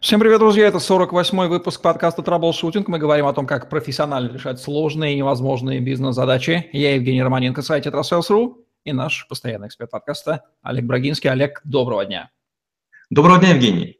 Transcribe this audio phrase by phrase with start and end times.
[0.00, 0.66] Всем привет, друзья!
[0.66, 2.88] Это 48-й выпуск подкаста «Troubleshooting».
[2.88, 6.70] Мы говорим о том, как профессионально решать сложные и невозможные бизнес-задачи.
[6.72, 11.28] Я Евгений Романенко, сайт «Тетрасселс.ру» и наш постоянный эксперт подкаста Олег Брагинский.
[11.28, 12.30] Олег, доброго дня!
[13.10, 13.99] Доброго дня, Евгений!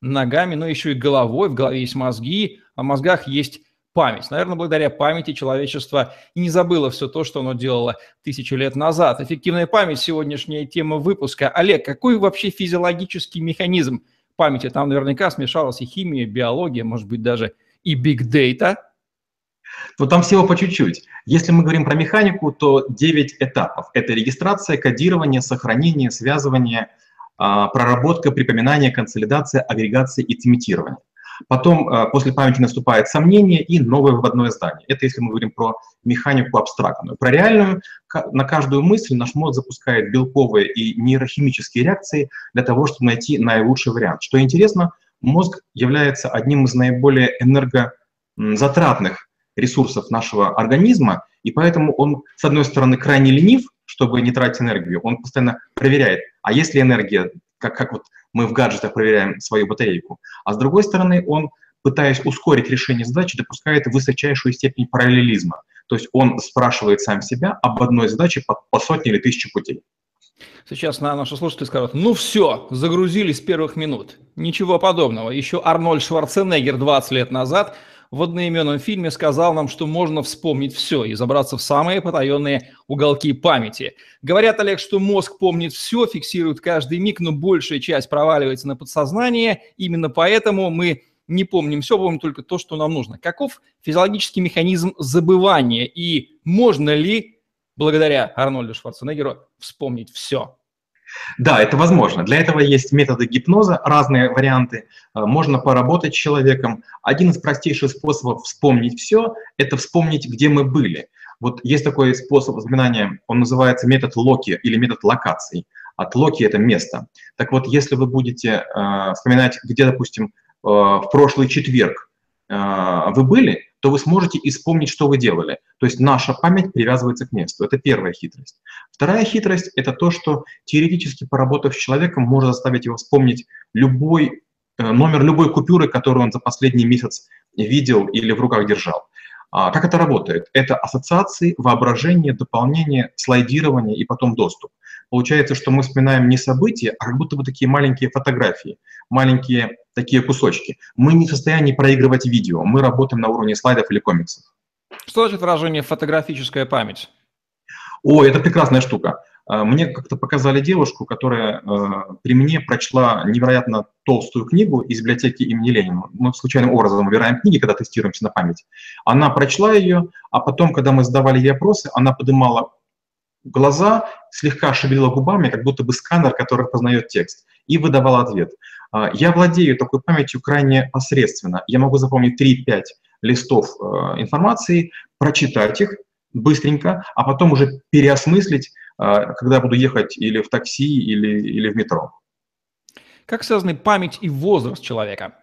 [0.00, 1.48] ногами, но еще и головой.
[1.48, 3.60] В голове есть мозги, а в мозгах есть
[3.92, 4.30] память.
[4.30, 9.20] Наверное, благодаря памяти человечество не забыло все то, что оно делало тысячи лет назад.
[9.20, 11.48] Эффективная память– сегодняшняя тема выпуска.
[11.48, 14.02] Олег, какой вообще физиологический механизм
[14.36, 14.68] памяти?
[14.68, 17.54] Там наверняка смешалась и химия, биология, может быть, даже
[17.84, 18.76] и биг-дейта.
[19.98, 21.04] Ну, там всего по чуть-чуть.
[21.24, 23.86] Если мы говорим про механику, то 9 этапов.
[23.94, 26.88] Это регистрация, кодирование, сохранение, связывание–
[27.36, 30.96] проработка, припоминание, консолидация, агрегация и цементирование.
[31.48, 34.84] Потом а, после памяти наступает сомнение и новое выводное здание.
[34.88, 37.16] Это если мы говорим про механику абстрактную.
[37.16, 37.82] Про реальную,
[38.32, 43.92] на каждую мысль наш мозг запускает белковые и нейрохимические реакции для того, чтобы найти наилучший
[43.92, 44.22] вариант.
[44.22, 52.44] Что интересно, мозг является одним из наиболее энергозатратных ресурсов нашего организма, и поэтому он, с
[52.44, 55.00] одной стороны, крайне ленив, чтобы не тратить энергию.
[55.02, 59.66] Он постоянно проверяет, а есть ли энергия, как, как вот мы в гаджетах проверяем свою
[59.66, 60.20] батарейку.
[60.44, 61.48] А с другой стороны, он,
[61.82, 65.62] пытаясь ускорить решение задачи, допускает высочайшую степень параллелизма.
[65.88, 69.82] То есть он спрашивает сам себя об одной задаче по, по сотне или тысяче путей.
[70.68, 74.18] Сейчас на наши слушатели скажут, ну все, загрузились с первых минут.
[74.34, 75.30] Ничего подобного.
[75.30, 77.76] Еще Арнольд Шварценеггер 20 лет назад
[78.10, 83.32] в одноименном фильме сказал нам, что можно вспомнить все и забраться в самые потаенные уголки
[83.32, 83.96] памяти.
[84.22, 89.62] Говорят, Олег, что мозг помнит все, фиксирует каждый миг, но большая часть проваливается на подсознание.
[89.76, 93.18] Именно поэтому мы не помним все, помним только то, что нам нужно.
[93.18, 97.40] Каков физиологический механизм забывания и можно ли,
[97.76, 100.56] благодаря Арнольду Шварценеггеру, вспомнить все?
[101.38, 102.24] Да, это возможно.
[102.24, 104.84] Для этого есть методы гипноза, разные варианты.
[105.14, 106.82] Э, можно поработать с человеком.
[107.02, 111.08] Один из простейших способов вспомнить все– это вспомнить, где мы были.
[111.40, 115.66] Вот есть такой способ воспоминания, он называется метод Локи или метод локаций.
[115.96, 117.06] От Локи– это место.
[117.36, 120.30] Так вот, если вы будете э, вспоминать, где, допустим, э,
[120.62, 122.10] в прошлый четверг
[122.48, 122.54] э,
[123.14, 125.60] вы были, то вы сможете вспомнить, что вы делали.
[125.78, 127.64] То есть наша память привязывается к месту.
[127.64, 128.60] Это первая хитрость.
[128.90, 134.42] Вторая хитрость– это то, что теоретически, поработав с человеком, можно заставить его вспомнить любой
[134.78, 139.06] э, номер любой купюры, которую он за последний месяц видел или в руках держал.
[139.50, 140.48] А как это работает?
[140.52, 144.70] Это ассоциации, воображение, дополнение, слайдирование и потом доступ.
[145.08, 150.20] Получается, что мы вспоминаем не события, а как будто бы такие маленькие фотографии, маленькие такие
[150.20, 150.78] кусочки.
[150.96, 154.44] Мы не в состоянии проигрывать видео, мы работаем на уровне слайдов или комиксов.
[155.06, 157.08] Что значит выражение «фотографическая память»?
[158.02, 159.22] О, это прекрасная штука.
[159.46, 165.44] А, мне как-то показали девушку, которая э, при мне прочла невероятно толстую книгу из библиотеки
[165.44, 166.02] имени Ленина.
[166.12, 168.66] Мы случайным образом выбираем книги, когда тестируемся на память.
[169.04, 172.72] Она прочла ее, а потом, когда мы задавали ей опросы, она поднимала
[173.44, 178.50] глаза, слегка шевелила губами, как будто бы сканер, который познает текст, и выдавала ответ.
[178.90, 181.62] А, я владею такой памятью крайне посредственно.
[181.68, 182.82] Я могу запомнить 3-5
[183.22, 183.70] листов
[184.18, 185.94] информации, прочитать их
[186.34, 192.12] быстренько, а потом уже переосмыслить, когда буду ехать или в такси, или, или в метро.
[193.26, 195.34] Как связаны память и возраст человека?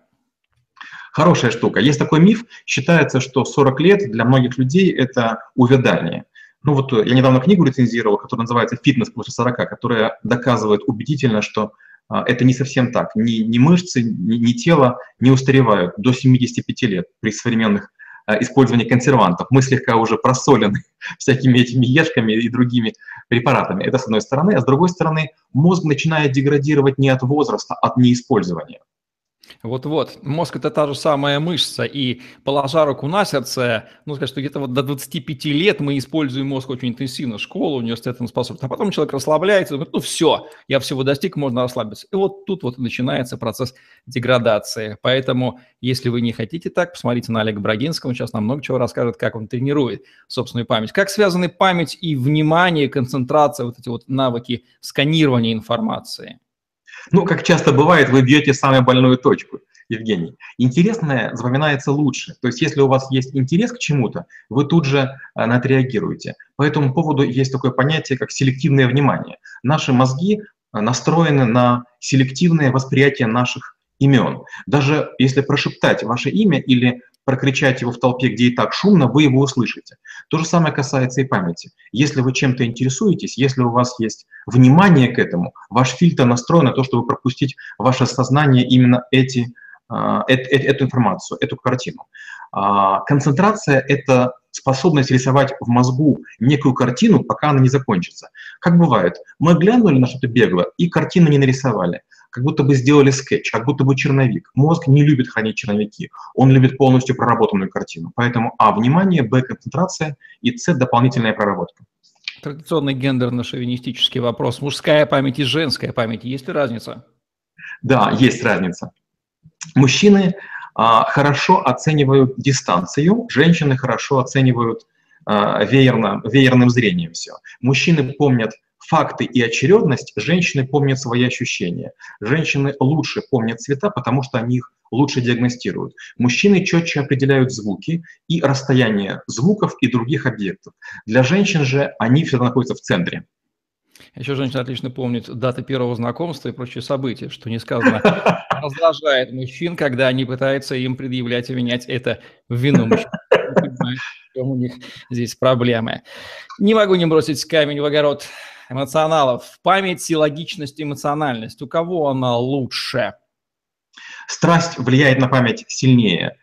[1.12, 1.80] Хорошая штука.
[1.80, 6.26] Есть такой миф, считается, что 40 лет для многих людей– это увядание.
[6.64, 11.74] Ну вот я недавно книгу рецензировал, которая называется «Фитнес после 40», которая доказывает убедительно, что
[12.08, 13.10] а, это не совсем так.
[13.16, 17.92] Ни, ни мышцы, ни, ни тело не устаревают до 75 лет при современных
[18.26, 19.48] а, использовании консервантов.
[19.50, 20.84] Мы слегка уже просолены
[21.18, 22.94] всякими этими ешками и другими
[23.28, 23.84] препаратами.
[23.84, 24.54] Это с одной стороны.
[24.54, 28.80] А с другой стороны, мозг начинает деградировать не от возраста, а от неиспользования.
[29.62, 34.42] Вот-вот, мозг– это та же самая мышца, и положа руку на сердце, ну, скажем, что
[34.42, 38.68] где-то вот до 25 лет мы используем мозг очень интенсивно, школа, университет он способен, а
[38.68, 42.08] потом человек расслабляется, говорит, ну, все, я всего достиг, можно расслабиться.
[42.12, 43.74] И вот тут вот начинается процесс
[44.06, 44.98] деградации.
[45.02, 48.78] Поэтому, если вы не хотите так, посмотрите на Олега Брагинского, он сейчас нам много чего
[48.78, 50.92] расскажет, как он тренирует собственную память.
[50.92, 56.40] Как связаны память и внимание, концентрация, вот эти вот навыки сканирования информации–
[57.12, 59.60] ну, как часто бывает, вы бьете самую больную точку.
[59.90, 60.38] Евгений.
[60.58, 62.36] Интересное запоминается лучше.
[62.42, 65.68] То есть если у вас есть интерес к чему-то, вы тут же э, на это
[65.68, 66.36] реагируете.
[66.56, 69.38] По этому поводу есть такое понятие, как селективное внимание.
[69.62, 74.44] Наши мозги э, настроены на селективное восприятие наших имен.
[74.66, 79.24] Даже если прошептать ваше имя или прокричать его в толпе, где и так шумно, вы
[79.24, 79.96] его услышите.
[80.28, 81.72] То же самое касается и памяти.
[81.92, 86.72] Если вы чем-то интересуетесь, если у вас есть внимание к этому, ваш фильтр настроен на
[86.72, 89.54] то, чтобы пропустить ваше сознание именно эти,
[89.90, 92.08] э, э, эту информацию, эту картину.
[92.52, 98.30] А, концентрация— это способность рисовать в мозгу некую картину, пока она не закончится.
[98.60, 102.02] Как бывает, мы глянули на что-то бегло и картину не нарисовали
[102.34, 104.50] как будто бы сделали скетч, как будто бы черновик.
[104.56, 108.12] Мозг не любит хранить черновики, он любит полностью проработанную картину.
[108.16, 111.84] Поэтому А– внимание, Б– концентрация и С– дополнительная проработка.
[112.42, 114.62] Традиционный гендерно-шовинистический вопрос.
[114.62, 116.24] Мужская память и женская память.
[116.24, 117.06] Есть ли разница?
[117.84, 118.92] Да, есть разница.
[119.76, 120.34] Мужчины
[120.74, 124.88] а, хорошо оценивают дистанцию, женщины хорошо оценивают
[125.26, 127.34] а, веерно, веерным зрением все.
[127.62, 128.54] Мужчины помнят
[128.88, 131.92] факты и очередность, женщины помнят свои ощущения.
[132.22, 135.94] Женщины лучше помнят цвета, потому что они их лучше диагностируют.
[136.18, 140.74] Мужчины четче определяют звуки и расстояние звуков и других объектов.
[141.06, 143.26] Для женщин же они всегда находятся в центре.
[144.16, 148.02] Еще женщина отлично помнит даты первого знакомства и прочие события, что не сказано.
[148.52, 153.10] Раздражает мужчин, когда они пытаются им предъявлять и менять это вину мужчин.
[154.36, 154.74] у них
[155.10, 156.04] здесь проблемы.
[156.60, 158.28] Не могу не бросить камень в огород
[158.74, 159.60] эмоционалов.
[159.64, 161.62] Память и логичность, эмоциональность.
[161.62, 163.14] У кого она лучше?
[164.28, 166.38] Страсть влияет на память сильнее.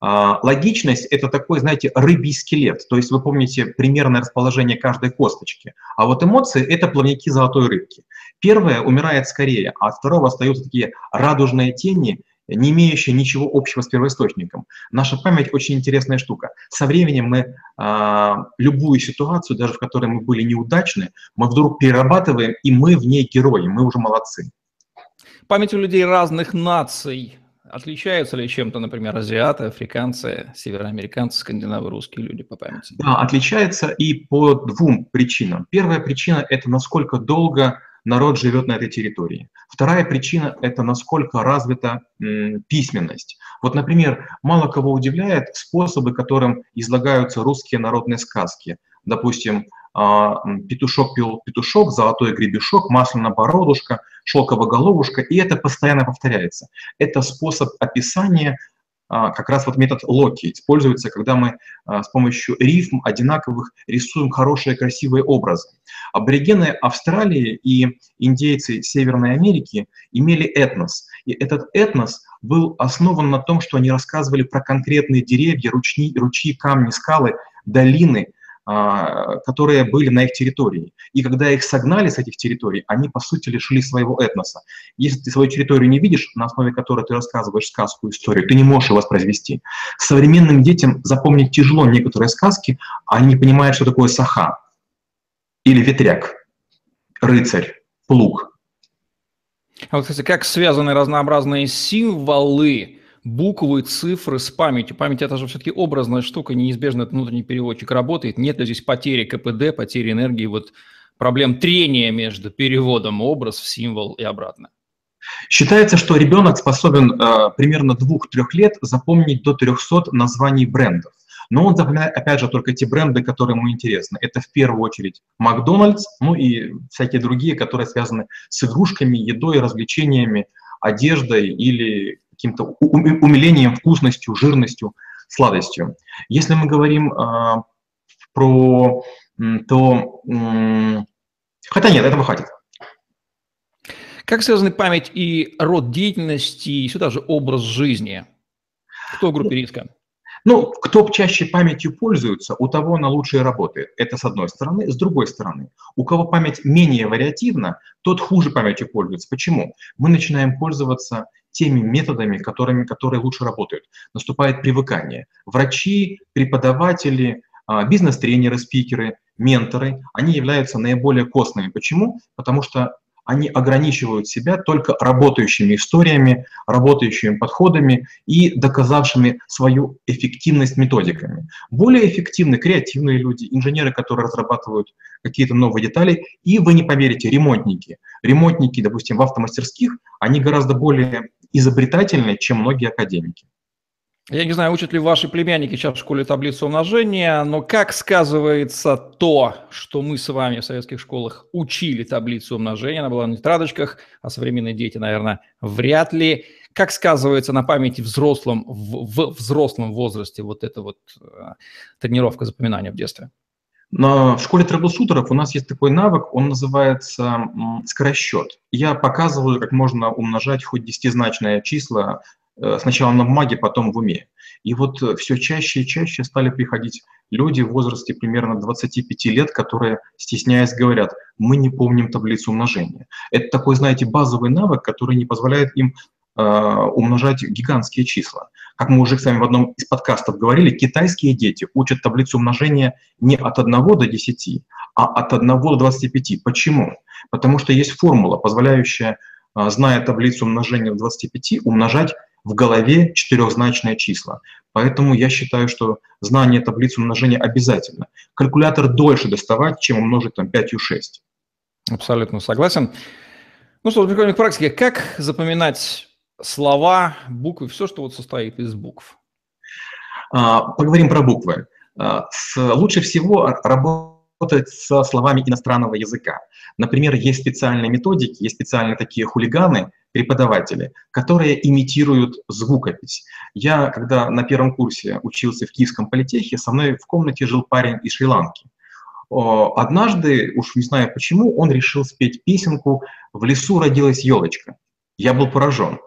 [0.00, 2.86] А, логичность– это такой, знаете, рыбий скелет.
[2.88, 5.74] То есть вы помните примерное расположение каждой косточки.
[5.96, 8.04] А вот эмоции– это плавники золотой рыбки.
[8.38, 13.88] Первое умирает скорее, а от второго остаются такие радужные тени– не имеющая ничего общего с
[13.88, 14.66] первоисточником.
[14.90, 16.50] Наша память очень интересная штука.
[16.68, 22.54] Со временем мы э, любую ситуацию, даже в которой мы были неудачны, мы вдруг перерабатываем,
[22.62, 24.50] и мы в ней герои, мы уже молодцы.
[25.46, 27.38] Память у людей разных наций
[27.74, 32.94] отличаются ли чем-то, например, азиаты, африканцы, североамериканцы, скандинавы, русские люди по памяти?
[32.98, 35.66] Да, отличается и по двум причинам.
[35.70, 39.48] Первая причина– это насколько долго народ живет на этой территории.
[39.68, 42.02] Вторая причина– это насколько развита
[42.68, 43.38] письменность.
[43.62, 48.76] Вот, например, мало кого удивляет способы, которым излагаются русские народные сказки.
[49.04, 56.66] Допустим, а, петушок пил петушок, золотой гребешок, масляная бородушка, шелковая головушка, и это постоянно повторяется.
[56.98, 58.58] Это способ описания
[59.30, 61.56] как раз вот метод Локи используется, когда мы
[61.86, 65.68] а, с помощью рифм одинаковых рисуем хорошие, красивые образы.
[66.12, 71.06] Аборигены Австралии и индейцы Северной Америки имели этнос.
[71.26, 76.54] И этот этнос был основан на том, что они рассказывали про конкретные деревья, ручьи, ручьи
[76.54, 77.34] камни, скалы,
[77.64, 80.94] долины– а, которые были на их территории.
[81.12, 84.60] И когда их согнали с этих территорий, они, по сути, лишили своего этноса.
[84.96, 88.64] Если ты свою территорию не видишь, на основе которой ты рассказываешь сказку, историю, ты не
[88.64, 89.62] можешь ее воспроизвести.
[89.98, 94.60] Современным детям запомнить тяжело некоторые сказки, а они не понимают, что такое саха
[95.64, 96.34] или ветряк,
[97.20, 98.58] рыцарь, плуг.
[99.90, 104.96] А вот, кстати, как связаны разнообразные символы буквы, цифры с памятью.
[104.96, 108.38] Память– это же все-таки образная штука, неизбежно этот внутренний переводчик работает.
[108.38, 110.72] Нет ли здесь потери КПД, потери энергии, вот
[111.18, 114.68] проблем трения между переводом образ в символ и обратно?
[115.48, 121.12] Считается, что ребенок способен э, примерно двух-трех лет запомнить до 300 названий брендов.
[121.50, 124.18] Но он запоминает, опять же, только те бренды, которые ему интересны.
[124.20, 130.46] Это в первую очередь Макдональдс, ну и всякие другие, которые связаны с игрушками, едой, развлечениями,
[130.80, 134.94] одеждой или каким-то умилением, вкусностью, жирностью,
[135.28, 135.96] сладостью.
[136.28, 137.62] Если мы говорим э,
[138.34, 139.02] про
[139.66, 140.22] то...
[140.30, 141.04] Э,
[141.70, 142.46] хотя нет, этого хватит.
[144.26, 148.26] Как связаны память и род деятельности, и сюда же образ жизни?
[149.16, 149.88] Кто в группе риска?
[150.46, 153.88] Ну, кто чаще памятью пользуется, у того она лучше работает.
[153.96, 154.90] Это с одной стороны.
[154.90, 159.28] С другой стороны, у кого память менее вариативна, тот хуже памятью пользуется.
[159.30, 159.74] Почему?
[159.96, 163.84] Мы начинаем пользоваться теми методами, которыми, которые лучше работают.
[164.12, 165.26] Наступает привыкание.
[165.46, 171.68] Врачи, преподаватели, а, бизнес-тренеры, спикеры, менторы, они являются наиболее костными.
[171.68, 172.20] Почему?
[172.36, 181.48] Потому что они ограничивают себя только работающими историями, работающими подходами и доказавшими свою эффективность методиками.
[181.70, 187.96] Более эффективны креативные люди, инженеры, которые разрабатывают какие-то новые детали, и вы не поверите, ремонтники.
[188.22, 193.46] Ремонтники, допустим, в автомастерских, они гораздо более изобретательной, чем многие академики.
[194.30, 198.96] Я не знаю, учат ли ваши племянники сейчас в школе таблицу умножения, но как сказывается
[198.96, 203.98] то, что мы с вами в советских школах учили таблицу умножения, она была на тетрадочках,
[204.22, 206.46] а современные дети, наверное, вряд ли.
[206.72, 211.52] Как сказывается на памяти взрослом, в, в взрослом возрасте вот эта вот э,
[212.00, 213.30] тренировка запоминания в детстве?
[213.96, 217.46] На, в школе трэблшутеров у нас есть такой навык, он называется
[217.86, 218.58] скоросчет.
[218.72, 222.20] Я показываю, как можно умножать хоть десятизначное число
[222.56, 224.28] Э, сначала на бумаге, потом в уме.
[224.62, 229.50] И вот э, все чаще и чаще стали приходить люди в возрасте примерно 25 лет,
[229.50, 233.08] которые, стесняясь, говорят, мы не помним таблицу умножения.
[233.32, 235.94] Это такой, знаете, базовый навык, который не позволяет им
[236.36, 238.48] умножать гигантские числа.
[238.76, 242.94] Как мы уже с вами в одном из подкастов говорили, китайские дети учат таблицу умножения
[243.20, 244.62] не от 1 до 10,
[244.96, 246.42] а от 1 до 25.
[246.42, 246.96] Почему?
[247.30, 249.18] Потому что есть формула, позволяющая,
[249.56, 254.40] э, зная таблицу умножения в 25, умножать в голове четырехзначное число.
[254.72, 258.08] Поэтому я считаю, что знание таблицы умножения обязательно.
[258.34, 261.22] Калькулятор дольше доставать, чем умножить там 5 и 6.
[261.90, 262.90] Абсолютно согласен.
[263.84, 264.70] Ну что, переходим к практике.
[264.70, 266.08] Как запоминать
[266.44, 269.18] слова, буквы, все, что вот состоит из букв?
[270.32, 271.66] А, поговорим про буквы.
[271.98, 276.40] А, лучше всего работать со словами иностранного языка.
[276.76, 283.24] Например, есть специальные методики, есть специальные такие хулиганы– преподаватели, которые имитируют звукопись.
[283.52, 287.98] Я, когда на первом курсе учился в Киевском политехе, со мной в комнате жил парень
[288.04, 288.66] из Шри-Ланки.
[289.28, 294.76] Однажды, уж не знаю почему, он решил спеть песенку «В лесу родилась елочка».
[295.18, 295.98] Я был поражен.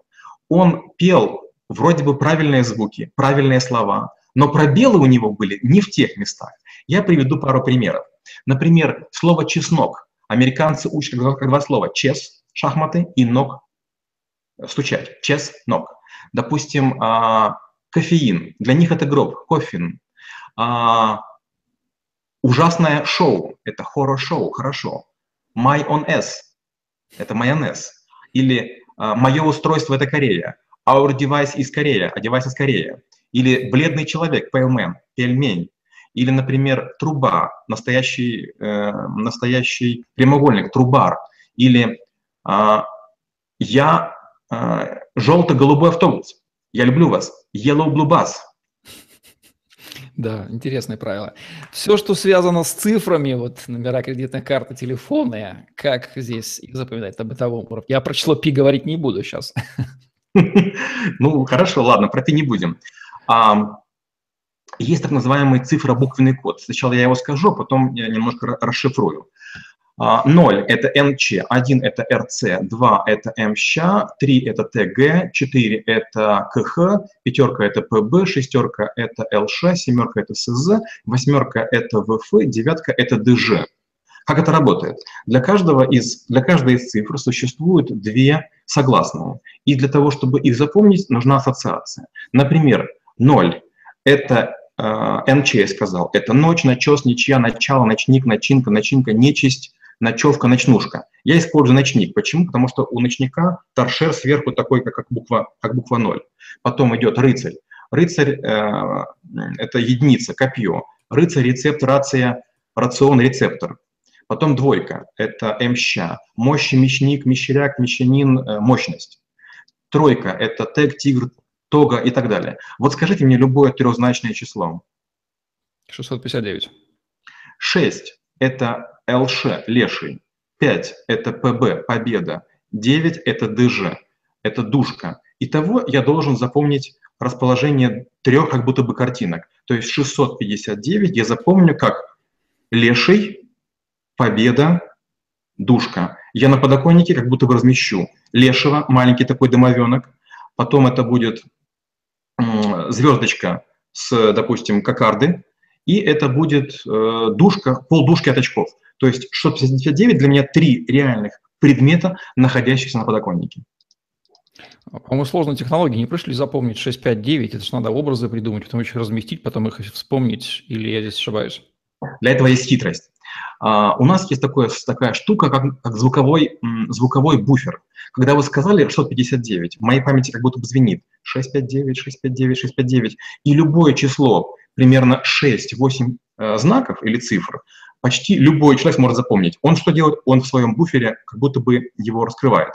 [0.49, 5.89] Он пел вроде бы правильные звуки, правильные слова, но пробелы у него были не в
[5.89, 6.51] тех местах.
[6.87, 8.05] Я приведу пару примеров.
[8.45, 10.07] Например, слово «чеснок».
[10.27, 13.63] Американцы учат как два слова «чес»– шахматы и «ног»
[14.67, 15.21] стучать.
[15.21, 15.93] Чеснок.
[16.33, 18.55] Допустим, а, кофеин.
[18.59, 19.99] Для них это гроб, кофин.
[20.55, 21.21] А,
[22.41, 23.57] ужасное шоу.
[23.63, 25.05] Это хоррор-шоу, хорошо.
[25.57, 26.55] My on S.
[27.17, 28.05] Это майонез.
[28.33, 30.57] Или мое устройство это Корея.
[30.87, 32.97] Our device is Korea, а девайс из Кореи.
[33.33, 35.69] Или бледный человек, pale man, пельмень.
[36.13, 41.17] Или, например, труба, настоящий, э, настоящий прямоугольник, трубар.
[41.55, 41.99] Или
[42.49, 42.81] э,
[43.59, 44.17] я
[44.49, 46.35] а, желто-голубой автобус.
[46.71, 47.31] Я люблю вас.
[47.55, 48.29] Yellow Blue Bus.
[50.17, 51.35] Да, интересное правило.
[51.71, 57.67] Все, что связано с цифрами, вот номера кредитной карты, телефоны, как здесь запоминать на бытовом
[57.69, 57.85] уровне?
[57.89, 59.53] Я про число пи говорить не буду сейчас.
[61.19, 62.77] Ну, хорошо, ладно, про пи не будем.
[64.77, 66.61] Есть так называемый цифробуквенный код.
[66.61, 69.29] Сначала я его скажу, потом я немножко расшифрую.
[69.99, 73.77] 0– это НЧ, 1– это РЦ, 2– это МЩ,
[74.19, 76.77] 3– это ТГ, 4– это КХ,
[77.23, 83.65] пятерка– это ПБ, шестерка– это ЛШ, семерка– это СЗ, восьмерка– это ВФ, девятка– это ДЖ.
[84.27, 84.97] Как это работает?
[85.25, 89.39] Для, каждого из, для каждой из цифр существуют две согласные.
[89.65, 92.05] И для того, чтобы их запомнить, нужна ассоциация.
[92.33, 92.87] Например,
[93.17, 93.61] 0–
[94.03, 100.47] это э, НЧ, я сказал, это ночь, начес, ничья, начало, ночник, начинка, начинка, нечисть, ночевка,
[100.47, 101.05] ночнушка.
[101.23, 102.13] Я использую ночник.
[102.13, 102.45] Почему?
[102.45, 106.21] Потому что у ночника торшер сверху такой, как, как, буква, как буква 0.
[106.61, 107.55] Потом идет рыцарь.
[107.91, 109.05] Рыцарь э,–
[109.57, 110.83] это единица, копье.
[111.09, 112.43] Рыцарь, рецепт, рация,
[112.75, 113.77] рацион, рецептор.
[114.27, 116.19] Потом двойка– это мща.
[116.35, 119.21] Мощь, мещник, мещеряк, мещанин, э, мощность.
[119.89, 121.31] Тройка– это тег, тигр,
[121.69, 122.57] тога и так далее.
[122.77, 124.81] Вот скажите мне любое трехзначное число.
[125.89, 126.69] 659.
[127.57, 130.21] 6– это ЛШ– леший,
[130.59, 133.99] 5– это ПБ– победа, 9– это ДЖ,
[134.43, 135.21] это душка.
[135.39, 139.49] Итого я должен запомнить расположение трех как будто бы картинок.
[139.65, 142.17] То есть 659 я запомню как
[142.71, 143.49] леший,
[144.15, 144.81] победа,
[145.57, 146.17] душка.
[146.33, 150.09] Я на подоконнике как будто бы размещу лешего, маленький такой домовенок,
[150.55, 151.43] потом это будет
[152.89, 155.43] звездочка с, допустим, кокарды,
[155.87, 158.67] и это будет э, душка, полдушки от очков.
[158.97, 163.63] То есть 659 для меня три реальных предмета, находящихся на подоконнике.
[164.91, 165.97] По-моему, сложные технологии.
[165.97, 170.65] Не пришли запомнить 659, это же надо образы придумать, потом еще разместить, потом их вспомнить,
[170.67, 171.63] или я здесь ошибаюсь?
[172.21, 173.09] Для этого есть хитрость.
[173.63, 177.81] Uh, у нас есть такое, такая штука, как, как звуковой, звуковой буфер.
[178.13, 183.53] Когда вы сказали 659, в моей памяти как будто бы звенит 659, 659, 659, и
[183.53, 187.61] любое число, примерно 6-8 э, знаков или цифр,
[188.01, 189.57] почти любой человек сможет запомнить.
[189.61, 190.19] Он что делает?
[190.25, 192.73] Он в своем буфере как будто бы его раскрывает.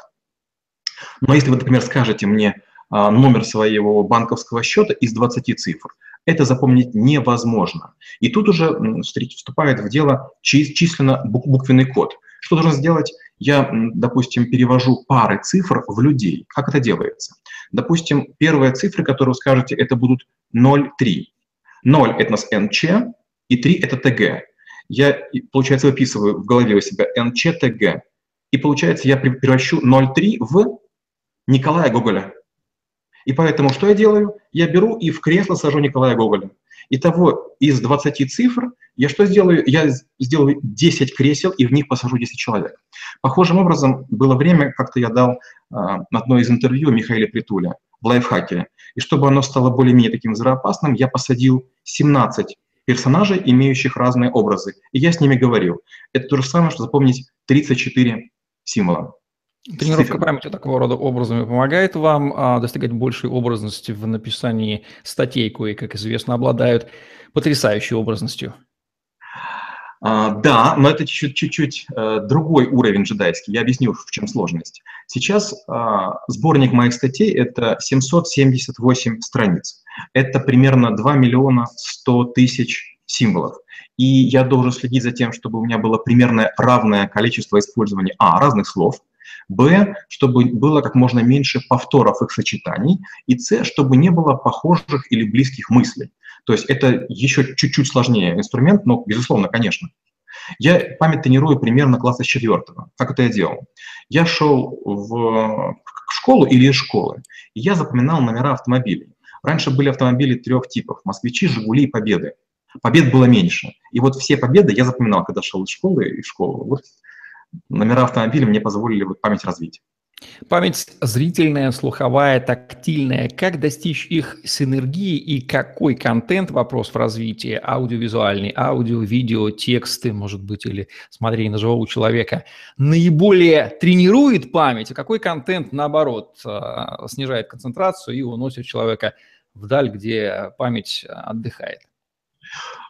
[1.20, 5.90] Но если вы, например, скажете мне а, номер своего банковского счета из 20 цифр,
[6.24, 7.94] это запомнить невозможно.
[8.20, 12.14] И тут уже вступает в дело численно-буквенный код.
[12.40, 13.12] Что должен сделать?
[13.38, 16.44] Я, допустим, перевожу пары цифр в людей.
[16.48, 17.36] Как это делается?
[17.72, 21.32] Допустим, первые цифры, которые вы скажете, это будут 0, 3.
[21.84, 22.84] 0– это у нас НЧ,
[23.48, 24.44] и 3– это ТГ.
[24.88, 25.18] Я,
[25.50, 28.02] получается, выписываю в голове у себя НЧ, ТГ.
[28.50, 30.78] И получается, я превращу 0,3 в
[31.46, 32.34] Николая Гоголя.
[33.24, 34.34] И поэтому что я делаю?
[34.52, 36.50] Я беру и в кресло сажу Николая Гоголя.
[36.90, 39.62] Итого из 20 цифр я что сделаю?
[39.66, 39.88] Я
[40.18, 42.74] сделаю 10 кресел и в них посажу 10 человек.
[43.20, 45.36] Похожим образом было время, как-то я дал э,
[46.12, 48.66] одно из интервью Михаила Притуля в лайфхакере.
[48.94, 54.74] И чтобы оно стало более-менее таким взрывоопасным, я посадил 17 персонажей, имеющих разные образы.
[54.92, 55.80] И я с ними говорил.
[56.12, 58.30] Это то же самое, что запомнить 34
[58.64, 59.14] символа.
[59.64, 65.76] Тренировка памяти такого рода образами помогает вам а, достигать большей образности в написании статей, кое,
[65.76, 66.88] как известно, обладают
[67.32, 68.54] потрясающей образностью.
[70.00, 73.52] А, да, но это чуть-чуть э, другой уровень джедайский.
[73.52, 74.82] Я объясню, в чем сложность.
[75.06, 79.84] Сейчас а, сборник моих статей– это 778 страниц.
[80.12, 83.58] Это примерно 2 миллиона 100 тысяч символов.
[83.96, 88.40] И я должен следить за тем, чтобы у меня было примерно равное количество использования а,
[88.40, 88.96] разных слов–
[89.48, 95.10] Б, чтобы было как можно меньше повторов их сочетаний, и С, чтобы не было похожих
[95.10, 96.12] или близких мыслей.
[96.44, 99.88] То есть это еще чуть-чуть сложнее инструмент, но, безусловно, конечно.
[100.58, 102.90] Я память тренирую примерно класса четвертого.
[102.96, 103.66] Как это я делал?
[104.08, 105.76] Я шел в
[106.10, 107.22] школу или из школы,
[107.54, 109.14] и я запоминал номера автомобилей.
[109.42, 112.34] Раньше были автомобили трех типов– москвичи, «Жигули» и «Победы».
[112.80, 113.74] Побед было меньше.
[113.90, 116.64] И вот все победы я запоминал, когда шел из школы и в школу.
[116.64, 116.82] Вот
[117.68, 119.80] номера автомобиля мне позволили вот память развить.
[120.48, 123.28] Память зрительная, слуховая, тактильная.
[123.28, 130.42] Как достичь их синергии и какой контент, вопрос в развитии, аудиовизуальный, аудио, видео, тексты, может
[130.42, 132.44] быть, или смотрение на живого человека,
[132.76, 139.14] наиболее тренирует память, а какой контент, наоборот, а, снижает концентрацию и уносит человека
[139.54, 141.80] вдаль, где память отдыхает?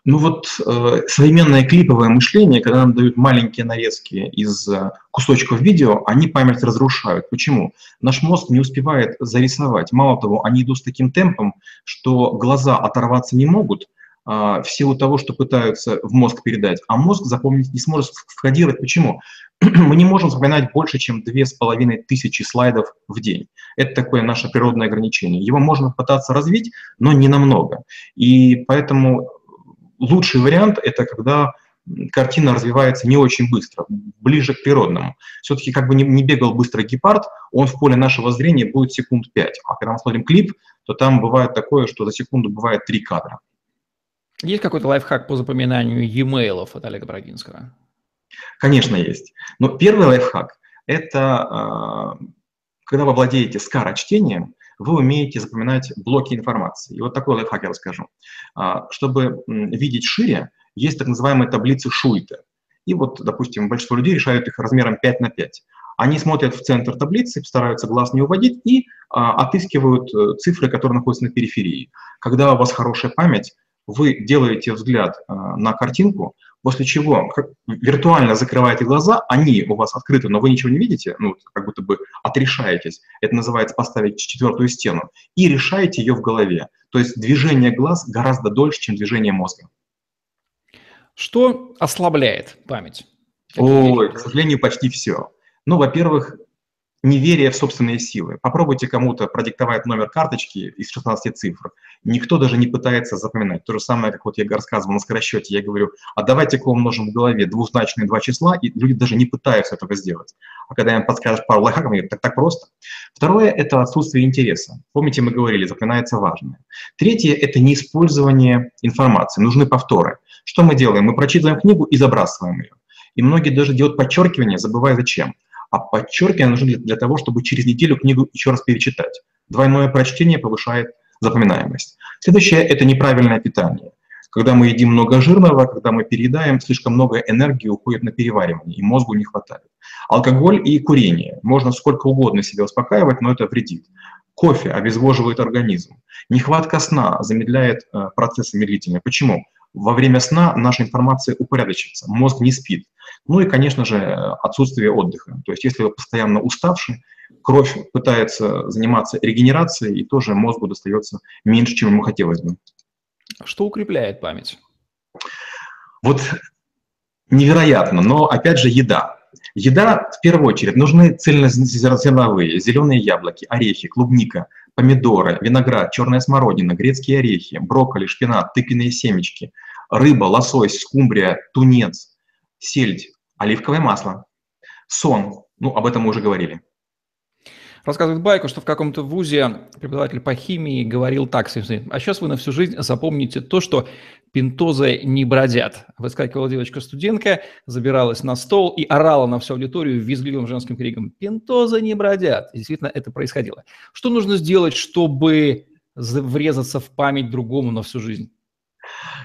[0.04, 6.02] Ну вот э, современное клиповое мышление, когда нам дают маленькие нарезки из э, кусочков видео,
[6.06, 7.30] они память разрушают.
[7.30, 7.72] Почему?
[8.00, 9.92] Наш мозг не успевает зарисовать.
[9.92, 13.84] Мало того, они идут с таким темпом, что глаза оторваться не могут,
[14.26, 18.80] э, в силу того, что пытаются в мозг передать, а мозг запомнить не сможет входировать.
[18.80, 19.20] Почему?
[19.60, 23.46] Мы не можем запоминать больше, чем две с половиной тысячи слайдов в день.
[23.76, 25.44] Это такое наше природное ограничение.
[25.44, 27.84] Его можно пытаться развить, но не намного.
[28.16, 29.28] И поэтому
[30.02, 31.52] лучший вариант– это когда
[32.12, 35.16] картина развивается не очень быстро, ближе к природному.
[35.42, 39.32] Все-таки как бы не, не бегал быстро гепард, он в поле нашего зрения будет секунд
[39.32, 39.60] 5.
[39.64, 40.52] А когда мы смотрим клип,
[40.84, 43.40] то там бывает такое, что за секунду бывает три кадра.
[44.42, 47.74] Есть какой-то лайфхак по запоминанию e-mail от Олега Брагинского?
[48.58, 49.32] Конечно, есть.
[49.58, 52.18] Но первый лайфхак– это а,
[52.84, 56.96] когда вы владеете скорочтением, вы умеете запоминать блоки информации.
[56.96, 58.08] И вот такой лайфхак я расскажу.
[58.54, 62.42] А, чтобы видеть шире, есть так называемые таблицы Шульта.
[62.84, 65.62] И вот, допустим, большинство людей решают их размером 5 на 5.
[65.98, 70.98] Они смотрят в центр таблицы, стараются глаз не уводить и а, отыскивают э, цифры, которые
[70.98, 71.90] находятся на периферии.
[72.18, 73.52] Когда у вас хорошая память,
[73.86, 77.32] вы делаете взгляд а, на картинку, после чего
[77.66, 81.82] виртуально закрываете глаза, они у вас открыты, но вы ничего не видите, ну, как будто
[81.82, 86.68] бы отрешаетесь, это называется поставить четвертую стену, и решаете ее в голове.
[86.90, 89.68] То есть движение глаз гораздо дольше, чем движение мозга.
[91.14, 93.06] Что ослабляет память?
[93.56, 95.30] Ой, к сожалению, почти все.
[95.66, 96.36] Ну, во-первых,
[97.02, 98.38] неверие в собственные силы.
[98.40, 101.70] Попробуйте кому-то продиктовать номер карточки из 16 цифр.
[102.04, 103.64] Никто даже не пытается запоминать.
[103.64, 105.54] То же самое, как вот я рассказывал на скоросчете.
[105.54, 109.74] Я говорю, а давайте-ка умножим в голове двузначные два числа, и люди даже не пытаются
[109.74, 110.34] этого сделать.
[110.68, 112.68] А когда им подскажешь пару лайфхаков, они так, так просто.
[113.14, 114.82] Второе– это отсутствие интереса.
[114.92, 116.58] Помните, мы говорили, запоминается важное.
[116.96, 119.42] Третье– это неиспользование информации.
[119.42, 120.18] Нужны повторы.
[120.44, 121.04] Что мы делаем?
[121.04, 122.72] Мы прочитываем книгу и забрасываем ее.
[123.14, 125.34] И многие даже делают подчеркивание, забывая зачем
[125.72, 129.20] а подчеркивание нужно для, для того, чтобы через неделю книгу еще раз перечитать.
[129.48, 131.96] Двойное прочтение повышает запоминаемость.
[132.20, 133.90] Следующее– это неправильное питание.
[134.30, 138.82] Когда мы едим много жирного, когда мы переедаем, слишком много энергии уходит на переваривание, и
[138.82, 139.64] мозгу не хватает.
[140.08, 141.38] Алкоголь и курение.
[141.42, 143.86] Можно сколько угодно себя успокаивать, но это вредит.
[144.34, 145.96] Кофе обезвоживает организм.
[146.30, 149.00] Нехватка сна замедляет э, процессы медлительные.
[149.02, 149.44] Почему?
[149.74, 152.84] Во время сна наша информация упорядочится, мозг не спит.
[153.26, 155.40] Ну и, конечно же, отсутствие отдыха.
[155.44, 157.02] То есть если вы постоянно уставший,
[157.42, 162.56] кровь пытается заниматься регенерацией, и тоже мозгу достается меньше, чем ему хотелось бы.
[163.44, 164.58] Что укрепляет память?
[166.02, 166.20] Вот
[167.30, 169.18] невероятно, но опять же еда.
[169.54, 177.20] Еда, в первую очередь, нужны цельнозерновые, зеленые яблоки, орехи, клубника, помидоры, виноград, черная смородина, грецкие
[177.20, 179.52] орехи, брокколи, шпинат, тыквенные семечки,
[179.90, 182.11] рыба, лосось, скумбрия, тунец,
[182.62, 184.26] сельдь, оливковое масло,
[184.86, 185.44] сон.
[185.58, 186.62] Ну, об этом мы уже говорили.
[187.84, 192.36] Рассказывает байку, что в каком-то вузе преподаватель по химии говорил так, а сейчас вы на
[192.36, 193.88] всю жизнь запомните то, что
[194.30, 195.86] пентозы не бродят.
[195.98, 201.94] Выскакивала девочка-студентка, забиралась на стол и орала на всю аудиторию визгливым женским криком «Пентозы не
[201.94, 203.64] бродят!» и Действительно, это происходило.
[203.92, 208.32] Что нужно сделать, чтобы врезаться в память другому на всю жизнь?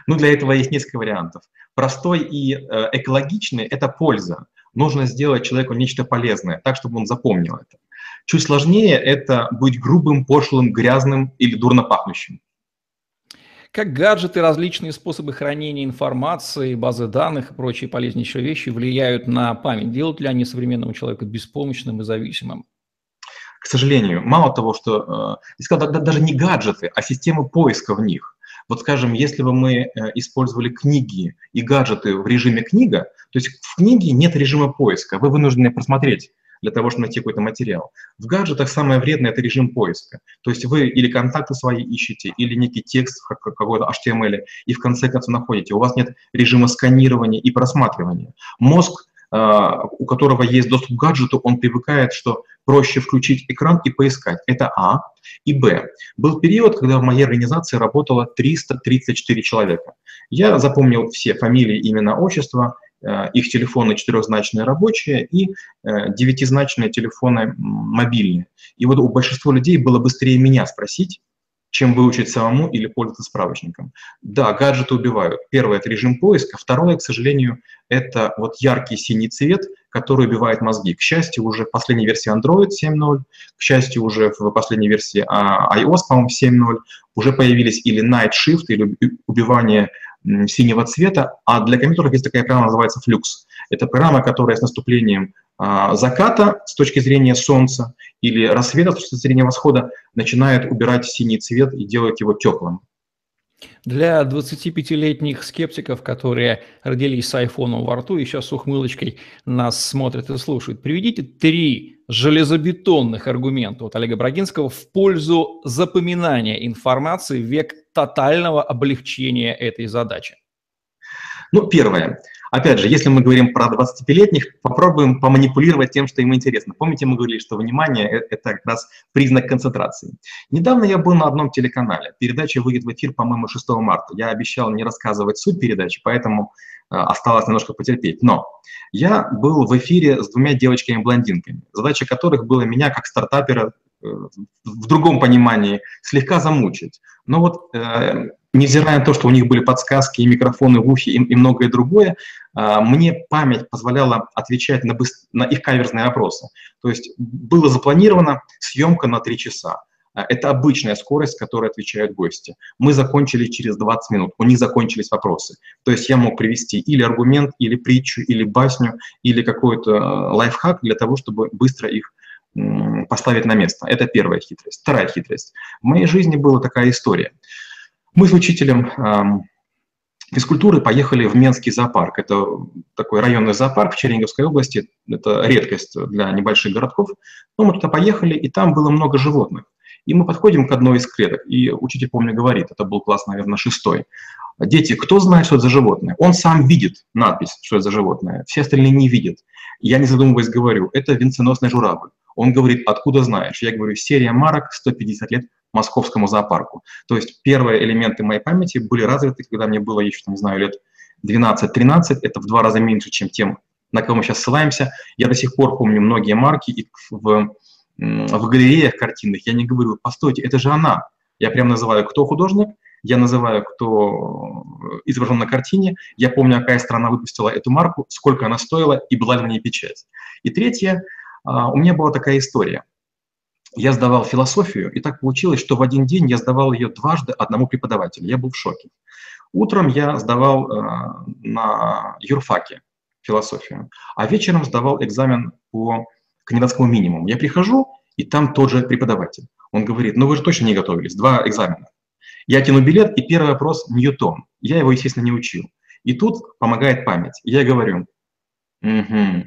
[0.08, 1.44] Ну, для этого есть несколько вариантов.
[1.78, 4.48] Простой и э, экологичный– это польза.
[4.74, 7.78] Нужно сделать человеку нечто полезное, так, чтобы он запомнил это.
[8.26, 12.42] Чуть сложнее– это быть грубым, пошлым, грязным или дурно пахнущим.
[13.70, 19.92] Как гаджеты, различные способы хранения информации, базы данных и прочие полезнейшие вещи влияют на память?
[19.92, 22.66] Делают ли они современного человека беспомощным и зависимым?
[23.62, 28.37] К сожалению, мало того, что э, даже не гаджеты, а системы поиска в них.
[28.70, 33.50] Вот скажем, если бы мы э, использовали книги и гаджеты в режиме книга, то есть
[33.62, 37.92] в книге нет режима поиска, вы вынуждены просмотреть для того, чтобы найти какой-то материал.
[38.18, 40.20] В гаджетах самое вредное– это режим поиска.
[40.42, 45.08] То есть вы или контакты свои ищете, или некий текст какой-то HTML, и в конце
[45.08, 45.76] концов находите.
[45.76, 48.34] У вас нет режима сканирования и просматривания.
[48.60, 53.90] Мозг а, у которого есть доступ к гаджету, он привыкает, что проще включить экран и
[53.90, 54.38] поискать.
[54.46, 55.00] Это А.
[55.46, 55.88] И Б.
[56.18, 59.94] Был период, когда в моей организации работало 334 человека.
[60.30, 67.54] Я запомнил все фамилии, имена, отчества, Э, их телефоны четырехзначные рабочие и э, девятизначные телефоны
[67.58, 68.48] мобильные.
[68.78, 71.22] И вот у большинства людей было быстрее меня спросить,
[71.78, 73.94] чем выучить самому или пользоваться справочником.
[74.24, 75.40] Да, гаджеты убивают.
[75.52, 76.58] Первое– это режим поиска.
[76.58, 80.96] Второе, к сожалению, это вот яркий синий цвет, который убивает мозги.
[80.96, 83.20] К счастью, уже в последней версии Android 7.0,
[83.58, 86.78] к счастью, уже в последней версии а, iOS, по-моему, 7.0,
[87.14, 89.92] уже появились или Night Shift, или убивание
[90.48, 93.46] синего цвета, а для компьютеров есть такая программа, называется Flux.
[93.70, 99.16] Это программа, которая с наступлением а, заката с точки зрения Солнца или рассвета с точки
[99.16, 102.82] зрения восхода начинает убирать синий цвет и делать его теплым.
[103.86, 110.30] Для 25-летних скептиков, которые родились с айфоном во рту и сейчас с ухмылочкой нас смотрят
[110.30, 117.74] и слушают, приведите три железобетонных аргумента от Олега Брагинского в пользу запоминания информации в век
[117.94, 120.36] тотального облегчения этой задачи.
[121.52, 122.22] Ну, первое.
[122.52, 126.74] Опять же, если мы говорим про 25-летних, попробуем поманипулировать тем, что им интересно.
[126.78, 130.18] Помните, мы говорили, что внимание– это как раз признак концентрации.
[130.50, 132.14] Недавно я был на одном телеканале.
[132.20, 134.14] Передача выйдет в эфир, по-моему, 6 марта.
[134.16, 136.54] Я обещал не рассказывать суть передачи, поэтому
[136.90, 138.24] э, осталось немножко потерпеть.
[138.24, 138.46] Но
[138.92, 144.08] я был в эфире с двумя девочками-блондинками, задача которых была меня, как стартапера, э,
[144.64, 147.02] в другом понимании, слегка замучить.
[147.26, 151.12] Но вот э, невзирая на то, что у них были подсказки и микрофоны в ухе
[151.12, 152.16] и, и многое другое,
[152.58, 155.28] э, мне память позволяла отвечать на, быстр...
[155.34, 156.48] на их каверзные вопросы.
[156.82, 159.82] То есть было запланировано съемка на три часа.
[160.14, 162.56] А, это обычная скорость, которой отвечают гости.
[162.80, 165.56] Мы закончили через 20 минут, у них закончились вопросы.
[165.84, 170.00] То есть я мог привести или аргумент, или притчу, или басню, или какой-то э,
[170.34, 172.12] лайфхак для того, чтобы быстро их
[173.08, 173.88] поставить на место.
[173.88, 174.82] Это первая хитрость.
[174.82, 175.54] Вторая хитрость.
[175.84, 177.32] В моей жизни была такая история.
[178.18, 179.44] Мы с учителем
[180.34, 182.18] физкультуры поехали в Менский зоопарк.
[182.18, 182.48] Это
[182.96, 184.90] такой районный зоопарк в Черниговской области.
[185.08, 187.10] Это редкость для небольших городков.
[187.60, 189.66] Но мы туда поехали, и там было много животных.
[190.08, 193.58] И мы подходим к одной из клеток, и учитель, помню, говорит, это был класс, наверное,
[193.58, 194.06] шестой.
[194.58, 196.16] Дети, кто знает, что это за животное?
[196.18, 199.38] Он сам видит надпись, что это за животное, все остальные не видят.
[199.80, 202.10] Я, не задумываясь, говорю, это венценосный журавль.
[202.36, 203.62] Он говорит, откуда знаешь?
[203.62, 206.84] Я говорю, серия марок, 150 лет московскому зоопарку.
[207.08, 210.76] То есть первые элементы моей памяти были развиты, когда мне было еще, не знаю, лет
[211.28, 213.60] 12-13, это в два раза меньше, чем тем,
[213.92, 214.92] на кого мы сейчас ссылаемся.
[215.18, 217.50] Я до сих пор помню многие марки, и в
[217.98, 221.08] в галереях картинных, я не говорю, постойте, это же она.
[221.40, 222.70] Я прям называю, кто художник,
[223.04, 224.64] я называю, кто
[225.06, 229.38] изображен на картине, я помню, какая страна выпустила эту марку, сколько она стоила и была
[229.38, 230.06] ли в ней печать.
[230.44, 231.04] И третье,
[231.44, 232.84] а, у меня была такая история.
[233.76, 237.68] Я сдавал философию, и так получилось, что в один день я сдавал ее дважды одному
[237.68, 238.28] преподавателю.
[238.28, 238.90] Я был в шоке.
[239.54, 242.82] Утром я сдавал а, на юрфаке
[243.22, 246.06] философию, а вечером сдавал экзамен по
[246.44, 247.28] кандидатскому минимуму.
[247.28, 249.48] Я прихожу, и там тот же преподаватель.
[249.72, 251.88] Он говорит, ну вы же точно не готовились, два экзамена.
[252.48, 254.46] Я тяну билет, и первый вопрос– Ньютон.
[254.62, 255.70] Я его, естественно, не учил.
[256.04, 257.40] И тут помогает память.
[257.44, 258.06] Я говорю,
[258.82, 259.44] угу.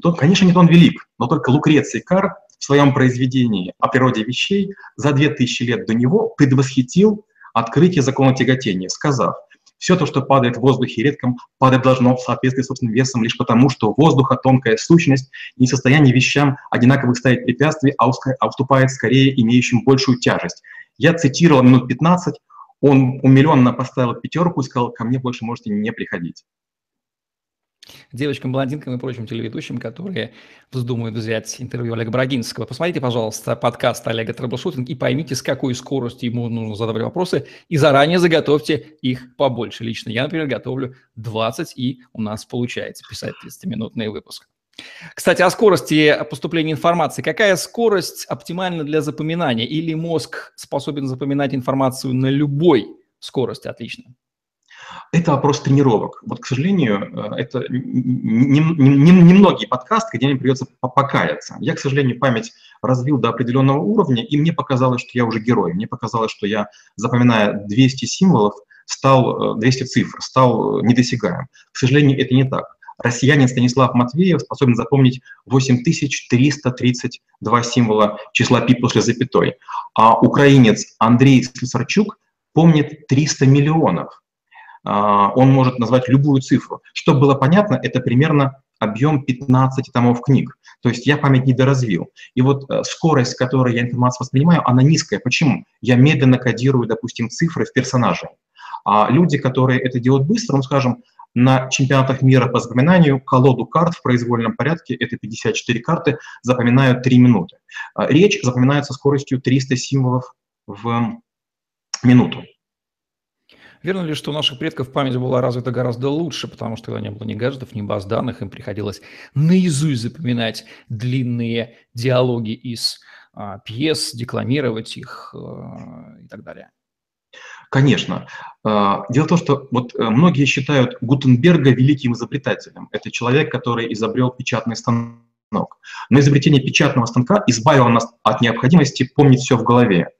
[0.00, 5.10] Тот, конечно, Ньютон велик, но только Лукреций Кар в своем произведении о природе вещей за
[5.12, 9.34] две тысячи лет до него предвосхитил открытие закона тяготения, сказав,
[9.78, 13.36] все то, что падает в воздухе редком, падать должно в соответствии с собственным весом лишь
[13.36, 18.92] потому, что воздуха тонкая сущность не в состоянии вещам одинаковых ставить препятствий, а, а уступает
[18.92, 20.62] скорее имеющим большую тяжесть.
[20.98, 22.36] Я цитировал минут 15,
[22.80, 26.44] он умиленно поставил пятерку и сказал, ко мне больше можете не приходить
[28.12, 30.32] девочкам-блондинкам и прочим телеведущим, которые
[30.70, 32.64] вздумают взять интервью Олега Брагинского.
[32.64, 37.76] Посмотрите, пожалуйста, подкаст Олега Трэблшутинг и поймите, с какой скоростью ему нужно задавать вопросы, и
[37.76, 39.84] заранее заготовьте их побольше.
[39.84, 44.48] Лично я, например, готовлю 20, и у нас получается писать 30-минутный выпуск.
[45.14, 47.22] Кстати, о скорости поступления информации.
[47.22, 49.66] Какая скорость оптимальна для запоминания?
[49.66, 52.86] Или мозг способен запоминать информацию на любой
[53.18, 53.68] скорости?
[53.68, 54.14] Отлично.
[55.12, 56.22] Это вопрос тренировок.
[56.24, 61.56] Вот, к сожалению, э, это немногие подкасты, где мне придется покаяться.
[61.60, 62.52] Я, к сожалению, память
[62.82, 65.74] развил до определенного уровня, и мне показалось, что я уже герой.
[65.74, 68.54] Мне показалось, что я, запоминая 200 символов,
[68.86, 71.46] стал 200 э, цифр, стал э, недосягаем.
[71.72, 72.64] К сожалению, это не так.
[72.98, 79.54] Россиянин Станислав Матвеев способен запомнить 8332 символа числа пи после запятой,
[79.94, 82.18] а украинец Андрей Слесарчук
[82.52, 84.21] помнит 300 миллионов.
[84.84, 86.82] А, он может назвать любую цифру.
[86.92, 90.58] Чтобы было понятно, это примерно объем 15 томов книг.
[90.82, 92.08] То есть я память недоразвил.
[92.34, 95.20] И вот э, скорость, с которой я информацию воспринимаю, она низкая.
[95.20, 95.64] Почему?
[95.80, 98.28] Я медленно кодирую, допустим, цифры в персонаже.
[98.84, 103.94] А люди, которые это делают быстро, ну, скажем, на чемпионатах мира по запоминанию колоду карт
[103.94, 107.56] в произвольном порядке, это 54 карты, запоминают 3 минуты.
[107.94, 110.34] А речь запоминается скоростью 300 символов
[110.66, 111.14] в
[112.02, 112.42] минуту.
[113.82, 117.10] Верно ли, что у наших предков память была развита гораздо лучше, потому что когда не
[117.10, 119.02] было ни гаджетов, ни баз данных, им приходилось
[119.34, 123.00] наизусть запоминать длинные диалоги из
[123.34, 126.70] а, пьес, декламировать их а, и так далее?
[127.70, 128.28] Конечно.
[128.64, 132.88] А, дело в том, что вот э, многие считают Гутенберга великим изобретателем.
[132.92, 135.78] Это человек, который изобрел печатный станок.
[136.10, 140.10] Но изобретение печатного станка избавило нас от необходимости помнить все в голове.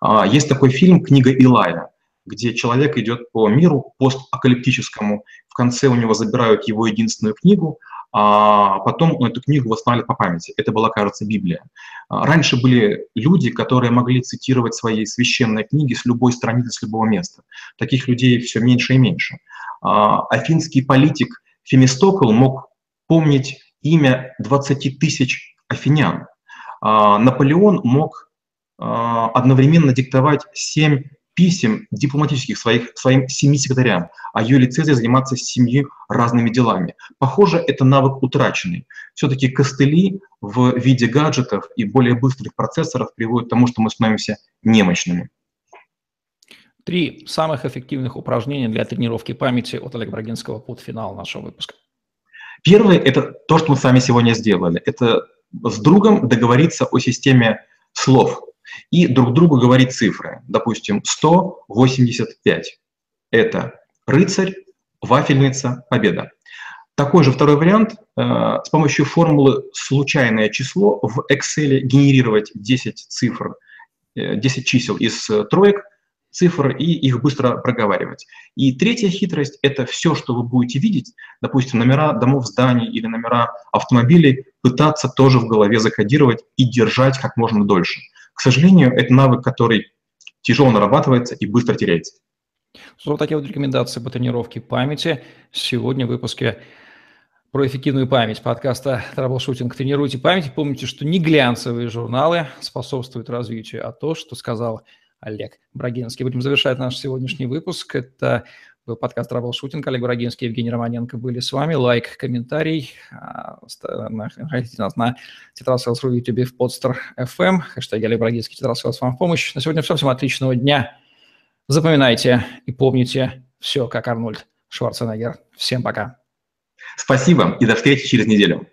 [0.00, 1.91] А, есть такой фильм «Книга Илая»
[2.26, 7.78] где человек идет по миру постапокалиптическому, в конце у него забирают его единственную книгу,
[8.14, 10.52] а потом он эту книгу восстанавливает по памяти.
[10.58, 11.64] Это была, кажется, Библия.
[12.10, 17.06] А раньше были люди, которые могли цитировать свои священные книги с любой страницы, с любого
[17.06, 17.42] места.
[17.78, 19.38] Таких людей все меньше и меньше.
[19.80, 22.68] А, афинский политик Фемистокл мог
[23.06, 26.26] помнить имя 20 тысяч афинян.
[26.82, 28.28] А, Наполеон мог
[28.78, 36.50] одновременно диктовать 7 писем дипломатических своих, своим семи секретарям, а Юлий Цезарь заниматься семью разными
[36.50, 36.94] делами.
[37.18, 38.86] Похоже, это навык утраченный.
[39.14, 44.38] Все-таки костыли в виде гаджетов и более быстрых процессоров приводят к тому, что мы становимся
[44.62, 45.30] немощными.
[46.84, 51.74] Три самых эффективных упражнения для тренировки памяти от Олега Брагинского под финал нашего выпуска.
[52.64, 54.82] Первое– это то, что мы с вами сегодня сделали.
[54.84, 57.60] Это с другом договориться о системе
[57.92, 58.42] слов,
[58.90, 60.42] и друг другу говорить цифры.
[60.48, 62.78] Допустим, 185.
[63.30, 64.54] Это рыцарь,
[65.00, 66.30] вафельница, победа.
[66.94, 68.22] Такой же второй вариант э,
[68.64, 73.54] с помощью формулы случайное число в Excel генерировать 10 цифр,
[74.14, 75.82] 10 э, чисел из э, троек,
[76.32, 78.26] цифр и их быстро проговаривать.
[78.56, 83.52] И третья хитрость– это все, что вы будете видеть, допустим, номера домов, зданий или номера
[83.70, 88.00] автомобилей, пытаться тоже в голове закодировать и держать как можно дольше.
[88.34, 89.92] К сожалению, это навык, который
[90.40, 92.14] тяжело нарабатывается и быстро теряется.
[93.04, 95.22] Вот такие вот рекомендации по тренировке памяти.
[95.50, 96.62] Сегодня в выпуске
[97.50, 99.74] про эффективную память подкаста «Траблшутинг».
[99.74, 100.54] Тренируйте память.
[100.54, 104.82] Помните, что не глянцевые журналы способствуют развитию, а то, что сказал
[105.20, 106.24] Олег Брагинский.
[106.24, 107.94] Будем завершать наш сегодняшний выпуск.
[107.94, 108.44] Это
[108.86, 109.86] был подкаст «Траблшутинг».
[109.86, 111.74] Олег Брагинский, Евгений Романенко были с вами.
[111.74, 112.90] Лайк, комментарий.
[113.12, 113.58] А,
[114.10, 115.16] находите нас на
[115.54, 117.60] Тетрасселс.ру, YouTube, в Podster FM.
[117.60, 119.54] Хэштег Олег Брагинский, Тетрасселс вам в помощь.
[119.54, 119.94] На сегодня все.
[119.94, 120.98] Всем отличного дня.
[121.68, 125.36] Запоминайте и помните все, как Арнольд Шварценеггер.
[125.56, 126.18] Всем пока.
[126.96, 128.66] Спасибо и до встречи через неделю.